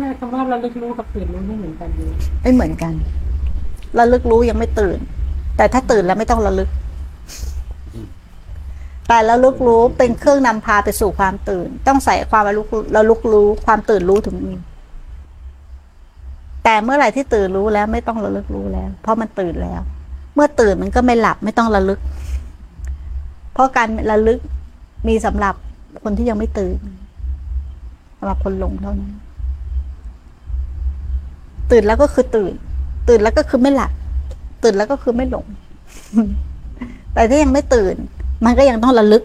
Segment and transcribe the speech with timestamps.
[0.00, 2.12] แม่คำว่าระลึกรู้กับตื่นรู้ไม่เหมือนกันเลย
[2.42, 2.92] ไม่เหมือนกัน
[3.98, 4.98] ระลึกรู้ยังไม่ตื่น
[5.56, 6.68] แต่ถ้าตื่นแล้วไม่ต้องระลึก
[9.08, 12.66] แต่ระลึกรู้เป็นเครื่องนำพาไปสู่ความตื่น ต้องใส่ความระลึก
[12.96, 14.54] ระลึกรู้ความตื่นรู้ถึงมี
[16.64, 19.80] แต่เมื่อไหร่ที่ตื่นรู้แล้วไม่ต้องระลึกรู้แล้ว เพราะมันตื่นแล้ว
[20.34, 22.00] เมื่อตื่นมันก็ไม่หลับไม่ต้องระลึก
[23.52, 24.38] เพราะการระลึก
[25.08, 25.54] มีสำหรับ
[26.02, 26.78] คนที่ยังไม่ตื่น
[28.18, 29.12] สำหรับคนหลงเท่านั้น
[31.72, 32.52] ตื่นแล้วก็คือตื่น
[33.08, 33.92] ตื่นแล้วก็คือไม่หลับ
[34.62, 35.46] ตื่นแล้วก็คือไม่หลง
[37.14, 37.94] แต่ถ้ายังไม่ตื่น
[38.44, 39.24] มันก็ยังต้องระลึก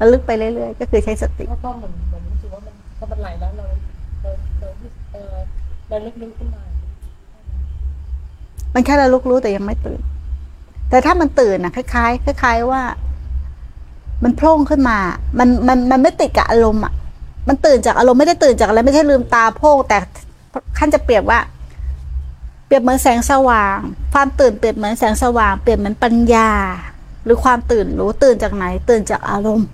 [0.00, 3.66] ระลึกไปเรื่อยๆ ก็คือใช้สติแล้วก็เหมือนเหมือนรู้สึกว่ามันพอมันไหลแล้วเรา
[4.22, 4.68] เราเรา
[5.12, 5.34] เออ
[5.88, 6.62] เราลึกรู้ขึ้นมา
[8.74, 10.00] มันแค่ระลึกรู้แต่ยังไม่ตื่น
[10.90, 12.82] แต่ถ้ามันตื่นนะคล้ายๆคล้าย ๆว่า
[14.24, 14.98] มันโพล่งขึ้นมา
[15.38, 16.92] มันมันมันไม่ติดกับอารมณ์อะ
[17.48, 19.98] มันตื่นจากอารมณ์ไม่ได้ตื่นจากอะไรไม่ใช่ลืมตาโพล่งแต่
[20.78, 21.40] ขั้นจะเปรียบว่า
[22.66, 23.76] เปรียบเหมือนแสงสว่าง
[24.12, 26.50] ความตื่นเปรียบเหมือนแสงสว่าง เปรียบเหมือนปัญญา
[27.24, 29.68] หรือความตื่นรู้ตื่นจากไหน ตื่นจากอารมณ์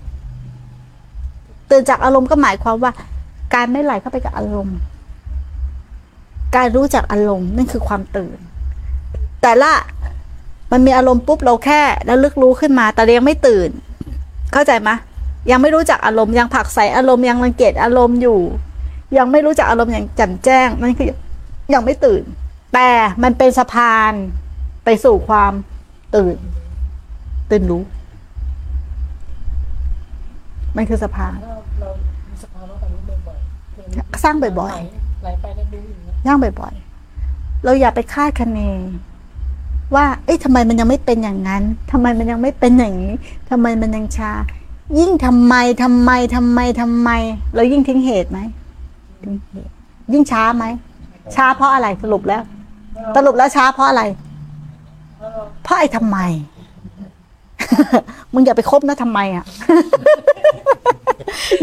[1.71, 2.91] ตื่นจากอารมณ์ก็หมายความว่า
[3.53, 4.77] การไม่ไหลเข้าไปกับอารมณ์
[6.55, 8.37] การรู้จักอารมณ์นั่นคือความตื่น
[9.41, 9.71] แต่ละ
[10.71, 13.69] มันมีอารมณ์ปุ๊บเราแค่แล้วลึกรู้ขึ้นมา แต่ยังไม่ตื่น
[14.53, 14.89] เข้าใจไหม
[15.51, 18.39] ยังไม่รู้จักอารมณ์ยังผักใส่อารมณ์ยังรังเกียจอารมณ์อยู่
[19.17, 21.11] ยังไม่รู้จักอารมณ์อย่างแจ่มแจ้งนั่นคือ
[21.73, 22.23] ยังไม่ตื่น
[22.73, 22.89] แต่
[23.23, 24.13] มันเป็นสะพาน
[24.85, 25.51] ไปสู่ความ
[26.15, 26.37] ตื่น
[27.51, 27.83] ตื่นรู้
[30.77, 31.89] มันคือสะพานถ้าเรา
[32.29, 34.61] มีสภาวะแบบนี้บ่อยๆเห็นสร้างบ่อยไหล
[35.21, 38.59] ไหลไปแล้วดูอย่างเงี้ยๆย่างบ่อยๆ เราอย่าไปคาดคะเน
[39.95, 43.13] ว่า เอ้ยทำไมมันยังไม่เป็นอย่างนั้นทำไมมันยังไม่เป็นอย่างนี้
[43.49, 44.31] ทำไมมันยังช้า
[44.99, 45.53] ยิ่งทำไม
[45.83, 47.09] ทำไมทำไมทำไม
[47.55, 48.64] เรายิ่งทิ้งเหตุไหมทิ้งเหตุ
[50.13, 50.65] ยิ่งช้าไหม
[51.35, 52.43] ช้าเพราะอะไรสรุปแล้ว
[53.15, 54.03] สรุปแล้วช้าเพราะอะไร
[55.19, 56.17] เออเพราะไอ้ทำไม
[58.33, 59.45] มึงอย่าไปคบนะทำไมอะ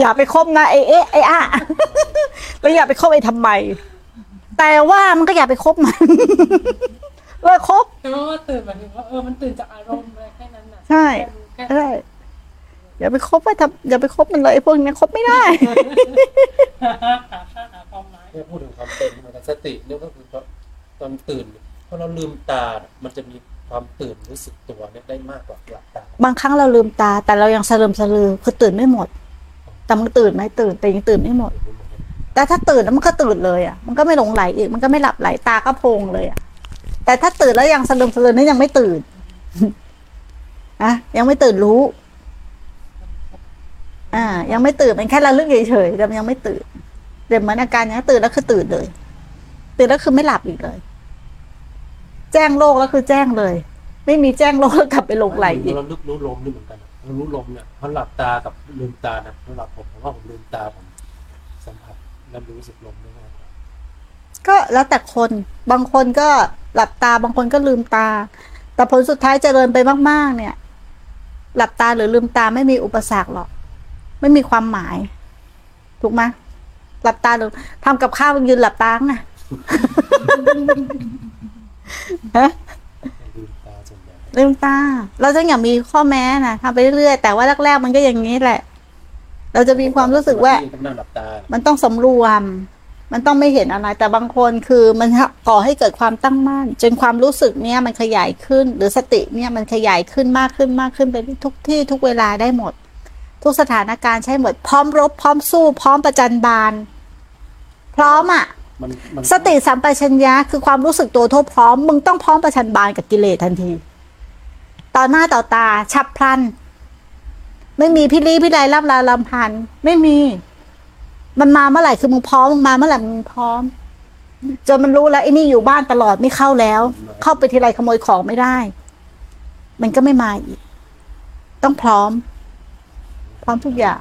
[0.01, 1.41] อย่าไปคบนะไอ้เอ๊ะไอ้อะ
[2.61, 3.49] แล้วอย่าไปคบไอ้ทำไม
[4.59, 6.05] แต่ว่ามันก็อย่าไปคบมัน
[7.43, 11.07] เลิกคบแต่ว่าตื่นหมายถึงว่าเออมันตื่นจากอารมณ์อะไรแค่นั้นน่ะใช่
[11.55, 11.87] แค่ใช่
[12.99, 15.43] อย่าไปคบว่าทำอย่าไปคบมันเลยไอ้พวกนี้คบไม่ได้
[16.83, 20.25] หาหาค่าหาความหมายเนี่ยพูดถึงความตื่นเหมือนกันสติเนี่ยก็คือ
[21.01, 21.45] ตอนตื่น
[21.89, 22.65] พอเราลืมตา
[23.05, 23.37] มันจะมี
[23.69, 29.09] ความตื่นรู้สึกตัวเนี่ยได้มากกว่าหลับตาบางครั้งเราลืมตา แต่เรายังสลืมสลือคือตื่นไม่หมด
[29.87, 31.53] แต่มันตื่นไหมตื่นแต่ยังตื่นไม่หมด
[32.35, 36.39] แต่ถ้าตื่นแล้วมันก็ตื่นเลยอะ มันก็ไม่หลงไหลอีก มันก็ไม่หลับไหลตาก็โพงเลยอะ
[37.05, 38.99] แต่ถ้าตื่นแล้วยังสลืมสลือนี่ยังไม่ตื่น
[40.83, 41.81] อะยังไม่ตื่นรู้
[44.15, 46.63] อ่า ยังไม่ตื่นมันแค่ระลึกเฉยๆแต่มันยังไม่ตื่น
[47.29, 48.87] เดี๋ยวเหมือนอาการอย่างนี้นตื่นแล้วคือตื่นเลย
[49.79, 50.79] ตื่นแล้วคือไม่หลับอีกเลย
[52.33, 53.55] แจ้งโลกแล้วคือแจ้งเลย
[54.07, 60.85] ไม่มีแจ้งโลกแล้วกลับไปหลงไหลอีกเราลึกรู้ลมนี่เหมือนกันนะเรารู้ลมเนี่ยพอหลับตากับลืมตานะสำหรับผมผมว่าผมลืมตาผม
[61.67, 61.97] สัมผัส
[62.31, 63.47] และรู้สึกลมได้มากกว่า
[64.49, 65.31] ก็แล้วแต่คน
[65.71, 66.29] บางคนก็
[66.75, 68.09] หลับตาบางคนก็ลืมตา
[68.75, 69.79] แต่ผลสุดท้ายเจริญไป
[70.11, 70.55] มาก ๆ เนี่ย
[71.57, 73.49] หลับตาหรือลืมตาไม่มีอุปสรรคหรอก
[74.23, 74.97] ไม่มีความหมาย
[76.03, 76.23] ถูกไหม
[77.03, 77.51] หลับตาหรือ
[77.85, 79.15] ทำกับข้าวยืนหลับตาไง
[82.39, 82.51] ฮะ
[83.37, 84.77] ลืมตาส่วนใหญ่ลืมตา
[85.21, 88.61] เราต้องอย่ามีข้อแม้นะทำไปเรื่อยๆแต่ว่าแรกๆมันก็อย่างนี้แหละ
[89.55, 92.43] เราจะมีความรู้สึกว่าต้องนั่งหลับตามันต้องสำรวม
[93.13, 95.09] มันต้องไม่เห็นอะไร แต่บางคนคือมัน
[95.49, 102.73] ก่อให้เกิดความตั้งมั่น จนความรู้สึกเนี่ยมันขยายขึ้น หรือสติเนี่ยมันขยายขึ้นมากขึ้นมากขึ้นไปทุกที่ทุกเวลาได้หมด
[103.43, 106.73] ทุกสถานการณ์ใช้หมด พร้อมรบ พร้อมสู้ พร้อมประจันบาน
[107.97, 108.45] พร้อมอะ
[108.81, 113.71] มันมันสติสัมปชัญญะคือความรู้สึกตัวทั่วพร้อม มึงต้องพร้อมประชันบานกับกิเลสทันที
[114.97, 116.41] ต่อหน้าต่อตา ฉับพลัน
[117.79, 120.19] ไม่มีพี่ลี้พี่ไรรับลาลำพันธ์ไม่มี
[121.41, 123.63] มันมาเมื่อไหร่คือมึงพร้อมมึงมาเมื่อไหร่มึงพร้อม
[124.69, 126.81] จนมันรู้แล้วไอ้นี่อยู่บ้านตลอดไม่เข้าแล้ว
[127.23, 128.57] เข้าไปทีไรขโมยของไม่ได้
[129.83, 130.59] มันก็ไม่มาอีก
[131.63, 132.11] ต้องพร้อม
[133.45, 133.97] พร้อมทุกอย่า